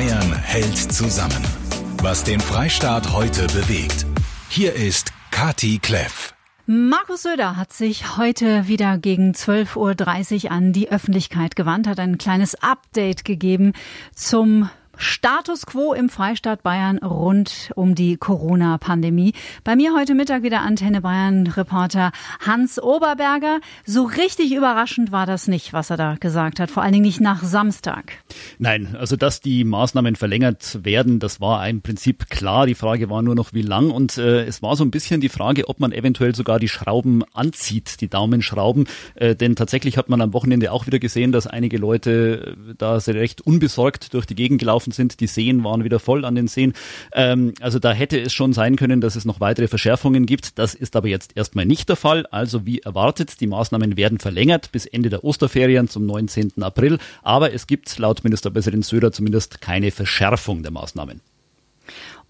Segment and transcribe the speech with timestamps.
[0.00, 1.44] Bayern hält zusammen.
[2.00, 4.06] Was den Freistaat heute bewegt.
[4.48, 6.32] Hier ist Kati Kleff.
[6.64, 12.16] Markus Söder hat sich heute wieder gegen 12.30 Uhr an die Öffentlichkeit gewandt, hat ein
[12.16, 13.74] kleines Update gegeben
[14.14, 14.70] zum
[15.02, 19.32] Status quo im Freistaat Bayern rund um die Corona-Pandemie.
[19.64, 22.12] Bei mir heute Mittag wieder Antenne Bayern-Reporter
[22.44, 23.60] Hans Oberberger.
[23.86, 27.20] So richtig überraschend war das nicht, was er da gesagt hat, vor allen Dingen nicht
[27.20, 28.12] nach Samstag.
[28.58, 32.66] Nein, also dass die Maßnahmen verlängert werden, das war im Prinzip klar.
[32.66, 33.90] Die Frage war nur noch, wie lang.
[33.90, 37.24] Und äh, es war so ein bisschen die Frage, ob man eventuell sogar die Schrauben
[37.32, 38.86] anzieht, die Daumenschrauben.
[39.14, 42.98] Äh, denn tatsächlich hat man am Wochenende auch wieder gesehen, dass einige Leute äh, da
[42.98, 45.20] recht unbesorgt durch die Gegend gelaufen gelaufen sind.
[45.20, 46.72] Die Seen waren wieder voll an den Seen.
[47.12, 50.58] Ähm, also da hätte es schon sein können, dass es noch weitere Verschärfungen gibt.
[50.58, 52.26] Das ist aber jetzt erstmal nicht der Fall.
[52.30, 56.62] Also wie erwartet, die Maßnahmen werden verlängert bis Ende der Osterferien zum 19.
[56.62, 56.98] April.
[57.22, 61.20] Aber es gibt laut Ministerpräsident Söder zumindest keine Verschärfung der Maßnahmen.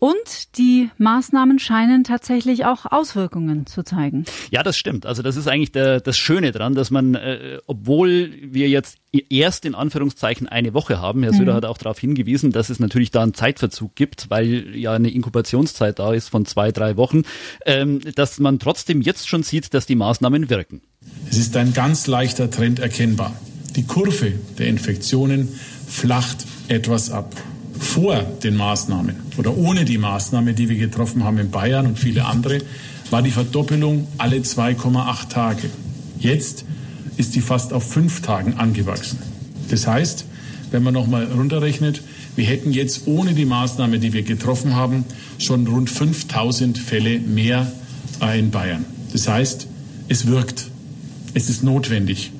[0.00, 4.24] Und die Maßnahmen scheinen tatsächlich auch Auswirkungen zu zeigen.
[4.50, 5.04] Ja, das stimmt.
[5.04, 8.96] Also das ist eigentlich der, das Schöne dran, dass man, äh, obwohl wir jetzt
[9.28, 11.56] erst in Anführungszeichen eine Woche haben, Herr Söder mhm.
[11.56, 15.98] hat auch darauf hingewiesen, dass es natürlich da einen Zeitverzug gibt, weil ja eine Inkubationszeit
[15.98, 17.24] da ist von zwei, drei Wochen,
[17.66, 20.80] ähm, dass man trotzdem jetzt schon sieht, dass die Maßnahmen wirken.
[21.28, 23.38] Es ist ein ganz leichter Trend erkennbar.
[23.76, 25.48] Die Kurve der Infektionen
[25.86, 27.34] flacht etwas ab
[27.80, 32.26] vor den Maßnahmen oder ohne die Maßnahme, die wir getroffen haben in Bayern und viele
[32.26, 32.60] andere,
[33.10, 35.70] war die Verdoppelung alle 2,8 Tage.
[36.18, 36.64] Jetzt
[37.16, 39.18] ist die fast auf fünf Tagen angewachsen.
[39.70, 40.26] Das heißt,
[40.70, 42.02] wenn man nochmal runterrechnet,
[42.36, 45.04] wir hätten jetzt ohne die Maßnahme, die wir getroffen haben,
[45.38, 47.72] schon rund 5000 Fälle mehr
[48.36, 48.84] in Bayern.
[49.12, 49.66] Das heißt,
[50.08, 50.68] es wirkt.
[51.32, 52.30] Es ist notwendig.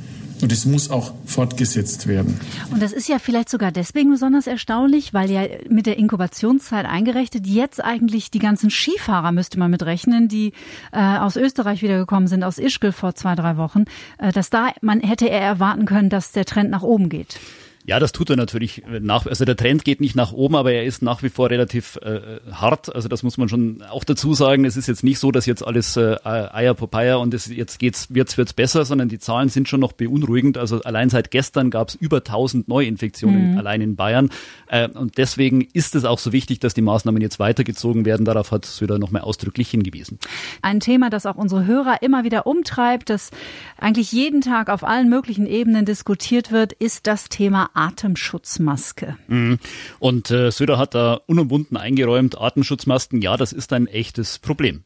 [0.43, 2.41] Und es muss auch fortgesetzt werden.
[2.71, 7.47] Und das ist ja vielleicht sogar deswegen besonders erstaunlich, weil ja mit der Inkubationszeit eingerechnet
[7.47, 10.53] jetzt eigentlich die ganzen Skifahrer müsste man mitrechnen, die
[10.93, 13.85] äh, aus Österreich wiedergekommen sind, aus Ischgl vor zwei, drei Wochen,
[14.19, 17.39] äh, dass da man hätte er erwarten können, dass der Trend nach oben geht.
[17.87, 19.27] Ja, das tut er natürlich nach.
[19.27, 22.21] Also der Trend geht nicht nach oben, aber er ist nach wie vor relativ äh,
[22.53, 22.95] hart.
[22.95, 24.67] Also das muss man schon auch dazu sagen.
[24.67, 28.13] Es ist jetzt nicht so, dass jetzt alles äh, Eier Popeye und es jetzt geht's
[28.13, 30.59] wird's wird's besser, sondern die Zahlen sind schon noch beunruhigend.
[30.59, 33.59] Also allein seit gestern gab es über 1000 Neuinfektionen mhm.
[33.59, 34.29] allein in Bayern
[34.69, 38.27] äh, und deswegen ist es auch so wichtig, dass die Maßnahmen jetzt weitergezogen werden.
[38.27, 40.19] Darauf hat Söder nochmal ausdrücklich hingewiesen.
[40.61, 43.31] Ein Thema, das auch unsere Hörer immer wieder umtreibt, das
[43.79, 49.17] eigentlich jeden Tag auf allen möglichen Ebenen diskutiert wird, ist das Thema Atemschutzmaske.
[49.29, 49.59] Mhm.
[49.99, 54.85] Und äh, Söder hat da unumwunden eingeräumt, Atemschutzmasken, ja, das ist ein echtes Problem.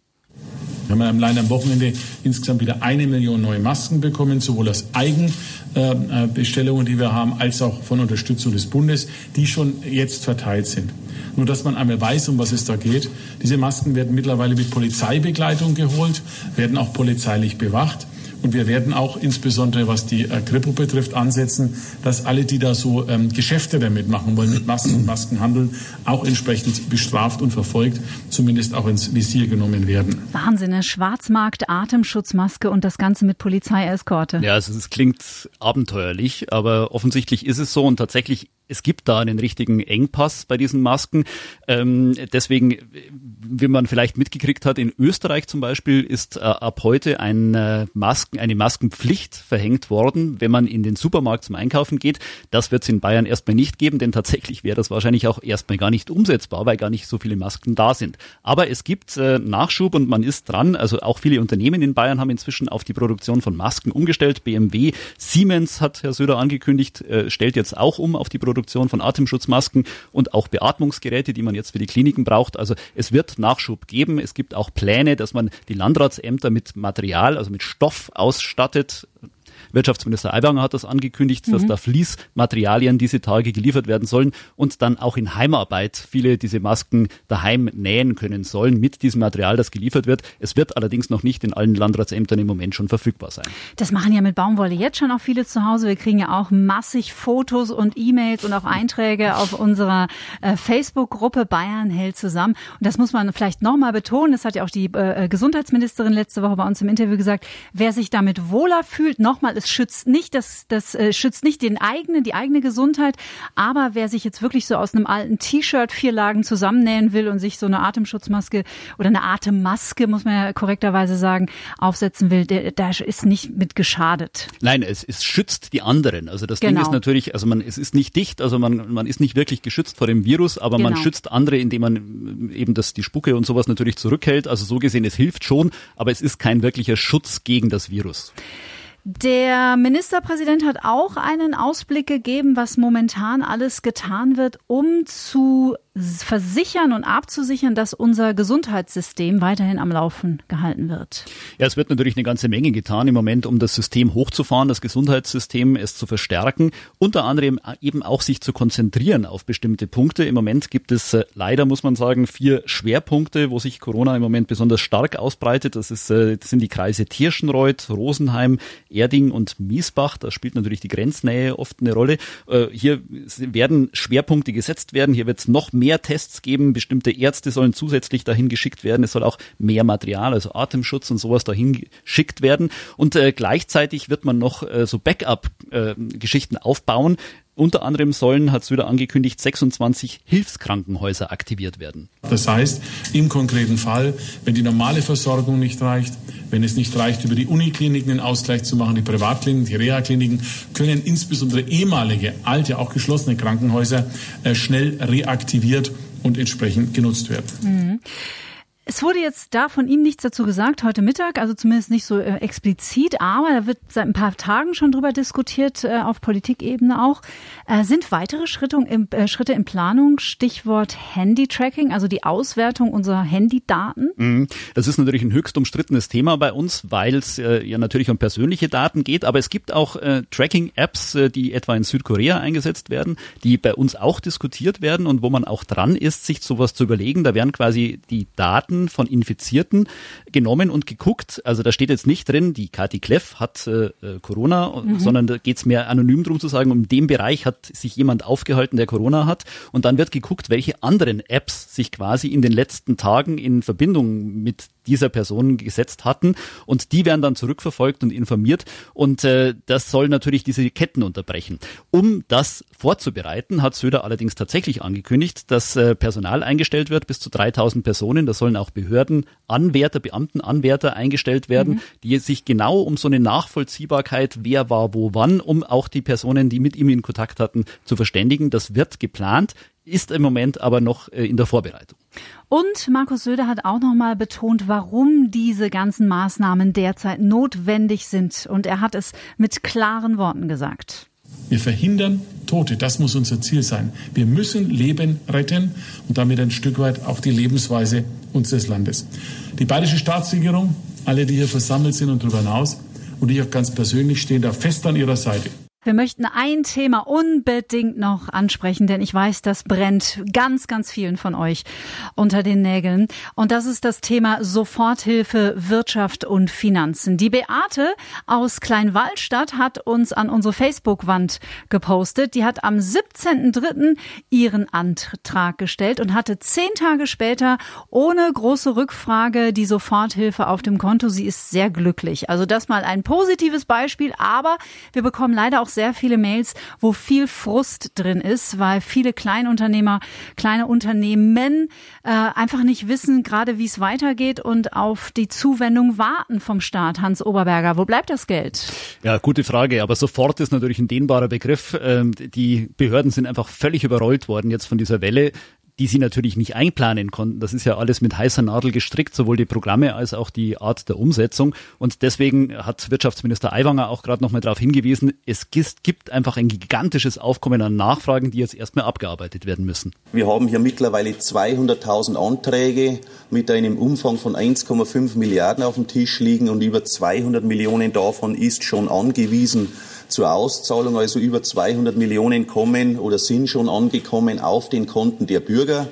[0.87, 1.93] Wir haben allein am Wochenende
[2.25, 7.83] insgesamt wieder eine Million neue Masken bekommen, sowohl aus Eigenbestellungen, die wir haben, als auch
[7.83, 10.93] von Unterstützung des Bundes, die schon jetzt verteilt sind.
[11.37, 13.09] Nur dass man einmal weiß, um was es da geht.
[13.43, 16.23] Diese Masken werden mittlerweile mit Polizeibegleitung geholt,
[16.55, 18.07] werden auch polizeilich bewacht.
[18.45, 22.75] Und wir werden auch insbesondere, was die äh, Kripo betrifft, ansetzen, dass alle, die da
[22.75, 25.75] so ähm, Geschäfte damit machen wollen, mit Masken und Masken handeln,
[26.05, 30.23] auch entsprechend bestraft und verfolgt, zumindest auch ins Visier genommen werden.
[30.33, 30.83] Wahnsinn, ne?
[30.83, 34.41] Schwarzmarkt, Atemschutzmaske und das Ganze mit Polizeieskorte.
[34.43, 39.19] Ja, also es klingt abenteuerlich, aber offensichtlich ist es so und tatsächlich es gibt da
[39.19, 41.25] einen richtigen Engpass bei diesen Masken.
[41.69, 42.79] Ähm, deswegen,
[43.11, 47.87] wie man vielleicht mitgekriegt hat, in Österreich zum Beispiel ist äh, ab heute ein, äh,
[47.93, 52.21] Masken, eine Maskenpflicht verhängt worden, wenn man in den Supermarkt zum Einkaufen geht.
[52.51, 55.77] Das wird es in Bayern erstmal nicht geben, denn tatsächlich wäre das wahrscheinlich auch erstmal
[55.77, 58.17] gar nicht umsetzbar, weil gar nicht so viele Masken da sind.
[58.43, 60.75] Aber es gibt äh, Nachschub und man ist dran.
[60.75, 64.43] Also auch viele Unternehmen in Bayern haben inzwischen auf die Produktion von Masken umgestellt.
[64.43, 68.89] BMW, Siemens hat Herr Söder angekündigt, äh, stellt jetzt auch um auf die Produktion Produktion
[68.89, 72.59] von Atemschutzmasken und auch Beatmungsgeräte, die man jetzt für die Kliniken braucht.
[72.59, 74.19] Also es wird Nachschub geben.
[74.19, 79.09] Es gibt auch Pläne, dass man die Landratsämter mit Material, also mit Stoff ausstattet,
[79.75, 81.53] Wirtschaftsminister Aiwanger hat das angekündigt, mhm.
[81.53, 86.61] dass da Fließmaterialien diese Tage geliefert werden sollen und dann auch in Heimarbeit viele diese
[86.61, 90.23] Masken daheim nähen können sollen mit diesem Material, das geliefert wird.
[90.39, 93.47] Es wird allerdings noch nicht in allen Landratsämtern im Moment schon verfügbar sein.
[93.77, 95.89] Das machen ja mit Baumwolle jetzt schon auch viele zu Hause.
[95.89, 100.09] Wir kriegen ja auch massig Fotos und E-Mails und auch Einträge auf unserer
[100.41, 102.55] äh, Facebook-Gruppe Bayern hält zusammen.
[102.55, 104.33] Und das muss man vielleicht nochmal betonen.
[104.33, 107.47] Das hat ja auch die äh, Gesundheitsministerin letzte Woche bei uns im Interview gesagt.
[107.73, 111.79] Wer sich damit wohler fühlt, nochmal, es schützt nicht das, das äh, schützt nicht den
[111.79, 113.17] eigenen, die eigene Gesundheit.
[113.55, 117.39] Aber wer sich jetzt wirklich so aus einem alten T-Shirt vier Lagen zusammennähen will und
[117.39, 118.65] sich so eine Atemschutzmaske
[118.99, 123.75] oder eine Atemmaske, muss man ja korrekterweise sagen, aufsetzen will, der, der ist nicht mit
[123.75, 124.49] geschadet.
[124.61, 126.29] Nein, es, es schützt die anderen.
[126.29, 126.73] Also das genau.
[126.73, 129.63] Ding ist natürlich, also man, es ist nicht dicht, also man, man ist nicht wirklich
[129.63, 130.91] geschützt vor dem Virus, aber genau.
[130.91, 134.47] man schützt andere, indem man eben das, die Spucke und sowas natürlich zurückhält.
[134.47, 138.33] Also so gesehen, es hilft schon, aber es ist kein wirklicher Schutz gegen das Virus.
[139.07, 146.93] Der Ministerpräsident hat auch einen Ausblick gegeben, was momentan alles getan wird, um zu versichern
[146.93, 151.25] und abzusichern, dass unser Gesundheitssystem weiterhin am Laufen gehalten wird?
[151.59, 154.81] Ja, es wird natürlich eine ganze Menge getan im Moment, um das System hochzufahren, das
[154.81, 160.25] Gesundheitssystem es zu verstärken, unter anderem eben auch sich zu konzentrieren auf bestimmte Punkte.
[160.25, 164.23] Im Moment gibt es äh, leider, muss man sagen, vier Schwerpunkte, wo sich Corona im
[164.23, 165.77] Moment besonders stark ausbreitet.
[165.77, 168.59] Das, ist, äh, das sind die Kreise Tirschenreuth, Rosenheim,
[168.91, 170.19] Erding und Miesbach.
[170.19, 172.19] Da spielt natürlich die Grenznähe oft eine Rolle.
[172.49, 173.01] Äh, hier
[173.39, 175.15] werden Schwerpunkte gesetzt werden.
[175.15, 176.73] Hier wird es noch mehr mehr Tests geben.
[176.73, 179.05] Bestimmte Ärzte sollen zusätzlich dahin geschickt werden.
[179.05, 182.71] Es soll auch mehr Material, also Atemschutz und sowas dahin geschickt werden.
[182.97, 187.19] Und äh, gleichzeitig wird man noch äh, so Backup-Geschichten äh, aufbauen.
[187.57, 192.09] Unter anderem sollen, hat Söder angekündigt, 26 Hilfskrankenhäuser aktiviert werden.
[192.23, 194.15] Das heißt, im konkreten Fall,
[194.45, 196.15] wenn die normale Versorgung nicht reicht,
[196.51, 200.43] wenn es nicht reicht, über die Unikliniken einen Ausgleich zu machen, die Privatkliniken, die Reha-Kliniken,
[200.73, 204.07] können insbesondere ehemalige, alte, auch geschlossene Krankenhäuser
[204.43, 205.93] äh, schnell reaktiviert
[206.25, 207.47] und entsprechend genutzt werden.
[207.63, 208.01] Mhm.
[208.87, 212.19] Es wurde jetzt da von ihm nichts dazu gesagt heute Mittag, also zumindest nicht so
[212.19, 217.03] äh, explizit, aber da wird seit ein paar Tagen schon drüber diskutiert, äh, auf Politikebene
[217.03, 217.23] auch.
[217.67, 223.23] Äh, sind weitere Schritte im, äh, Schritte in Planung, Stichwort Handy-Tracking, also die Auswertung unserer
[223.23, 224.11] Handydaten?
[224.17, 224.49] Mhm.
[224.75, 228.19] Das ist natürlich ein höchst umstrittenes Thema bei uns, weil es äh, ja natürlich um
[228.19, 233.17] persönliche Daten geht, aber es gibt auch äh, Tracking-Apps, die etwa in Südkorea eingesetzt werden,
[233.45, 236.85] die bei uns auch diskutiert werden und wo man auch dran ist, sich sowas zu
[236.85, 237.25] überlegen.
[237.25, 239.89] Da werden quasi die Daten Daten von Infizierten
[240.31, 241.43] genommen und geguckt.
[241.45, 244.99] Also da steht jetzt nicht drin, die Kati Kleff hat äh, äh Corona, mhm.
[244.99, 248.25] sondern da geht es mehr anonym drum zu sagen, um dem Bereich hat sich jemand
[248.25, 249.45] aufgehalten, der Corona hat.
[249.73, 254.43] Und dann wird geguckt, welche anderen Apps sich quasi in den letzten Tagen in Verbindung
[254.43, 256.35] mit dieser Person gesetzt hatten.
[256.67, 258.65] Und die werden dann zurückverfolgt und informiert.
[258.93, 261.59] Und äh, das soll natürlich diese Ketten unterbrechen.
[261.91, 267.31] Um das vorzubereiten, hat Söder allerdings tatsächlich angekündigt, dass äh, Personal eingestellt wird, bis zu
[267.31, 268.27] 3000 Personen.
[268.27, 271.81] Da sollen auch Behörden, Anwärter, Beamtenanwärter eingestellt werden, mhm.
[272.03, 276.49] die sich genau um so eine Nachvollziehbarkeit, wer war wo wann, um auch die Personen,
[276.49, 278.51] die mit ihm in Kontakt hatten, zu verständigen.
[278.51, 279.55] Das wird geplant
[279.85, 281.99] ist im Moment aber noch äh, in der Vorbereitung.
[282.49, 288.47] Und Markus Söder hat auch nochmal betont, warum diese ganzen Maßnahmen derzeit notwendig sind.
[288.49, 291.09] Und er hat es mit klaren Worten gesagt.
[291.49, 293.93] Wir verhindern Tote, das muss unser Ziel sein.
[294.13, 295.75] Wir müssen Leben retten
[296.09, 299.07] und damit ein Stück weit auch die Lebensweise unseres Landes.
[299.59, 300.75] Die bayerische Staatsregierung,
[301.05, 302.79] alle, die hier versammelt sind und darüber hinaus,
[303.21, 305.51] und ich auch ganz persönlich stehen da fest an ihrer Seite.
[305.85, 311.19] Wir möchten ein Thema unbedingt noch ansprechen, denn ich weiß, das brennt ganz, ganz vielen
[311.19, 311.65] von euch
[312.15, 313.07] unter den Nägeln.
[313.35, 317.19] Und das ist das Thema Soforthilfe, Wirtschaft und Finanzen.
[317.19, 317.95] Die Beate
[318.27, 321.39] aus Kleinwaldstadt hat uns an unsere Facebook-Wand
[321.69, 322.35] gepostet.
[322.35, 323.99] Die hat am 17.03.
[324.31, 327.59] ihren Antrag gestellt und hatte zehn Tage später
[327.91, 331.11] ohne große Rückfrage die Soforthilfe auf dem Konto.
[331.11, 332.31] Sie ist sehr glücklich.
[332.31, 334.57] Also das mal ein positives Beispiel, aber
[334.95, 340.01] wir bekommen leider auch sehr viele Mails, wo viel Frust drin ist, weil viele Kleinunternehmer,
[340.37, 341.69] kleine Unternehmen
[342.03, 347.01] äh, einfach nicht wissen, gerade wie es weitergeht und auf die Zuwendung warten vom Staat.
[347.01, 348.73] Hans Oberberger, wo bleibt das Geld?
[349.03, 349.83] Ja, gute Frage.
[349.83, 351.79] Aber sofort ist natürlich ein dehnbarer Begriff.
[351.83, 355.33] Ähm, die Behörden sind einfach völlig überrollt worden jetzt von dieser Welle
[355.79, 357.41] die sie natürlich nicht einplanen konnten.
[357.41, 360.89] Das ist ja alles mit heißer Nadel gestrickt, sowohl die Programme als auch die Art
[360.89, 361.55] der Umsetzung.
[361.79, 367.19] Und deswegen hat Wirtschaftsminister Aiwanger auch gerade nochmal darauf hingewiesen, es gibt einfach ein gigantisches
[367.19, 369.93] Aufkommen an Nachfragen, die jetzt erstmal abgearbeitet werden müssen.
[370.13, 373.01] Wir haben hier mittlerweile 200.000 Anträge
[373.31, 378.37] mit einem Umfang von 1,5 Milliarden auf dem Tisch liegen und über 200 Millionen davon
[378.37, 379.69] ist schon angewiesen
[380.15, 385.41] zur Auszahlung, also über 200 Millionen kommen oder sind schon angekommen auf den Konten der
[385.41, 385.89] Bürger.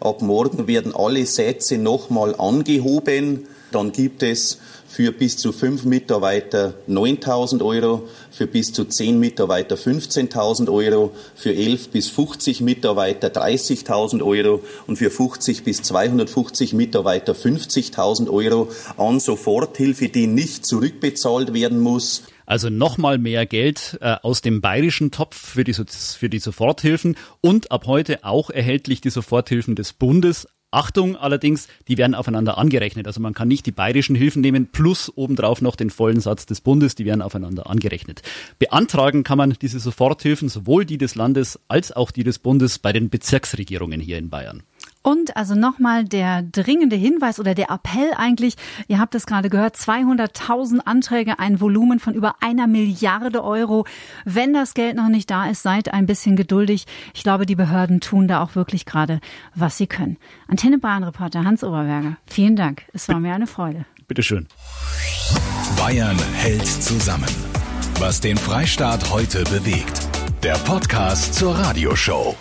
[0.00, 3.46] Ab morgen werden alle Sätze nochmal angehoben.
[3.70, 4.58] Dann gibt es
[4.88, 11.54] für bis zu fünf Mitarbeiter 9.000 Euro, für bis zu zehn Mitarbeiter 15.000 Euro, für
[11.54, 19.20] elf bis 50 Mitarbeiter 30.000 Euro und für 50 bis 250 Mitarbeiter 50.000 Euro an
[19.20, 22.22] Soforthilfe, die nicht zurückbezahlt werden muss.
[22.48, 27.70] Also nochmal mehr Geld äh, aus dem bayerischen Topf für die, für die Soforthilfen und
[27.70, 30.48] ab heute auch erhältlich die Soforthilfen des Bundes.
[30.70, 33.06] Achtung allerdings, die werden aufeinander angerechnet.
[33.06, 36.62] Also man kann nicht die bayerischen Hilfen nehmen plus obendrauf noch den vollen Satz des
[36.62, 38.22] Bundes, die werden aufeinander angerechnet.
[38.58, 42.94] Beantragen kann man diese Soforthilfen, sowohl die des Landes als auch die des Bundes bei
[42.94, 44.62] den Bezirksregierungen hier in Bayern.
[45.02, 48.56] Und also nochmal der dringende Hinweis oder der Appell eigentlich,
[48.88, 53.86] ihr habt es gerade gehört, 200.000 Anträge, ein Volumen von über einer Milliarde Euro.
[54.24, 56.86] Wenn das Geld noch nicht da ist, seid ein bisschen geduldig.
[57.14, 59.20] Ich glaube, die Behörden tun da auch wirklich gerade,
[59.54, 60.16] was sie können.
[60.48, 62.84] Antenne Bayern Reporter Hans Oberberger, vielen Dank.
[62.92, 63.86] Es war mir eine Freude.
[64.08, 64.46] Bitteschön.
[65.76, 67.28] Bayern hält zusammen.
[67.98, 70.08] Was den Freistaat heute bewegt.
[70.42, 72.36] Der Podcast zur Radioshow.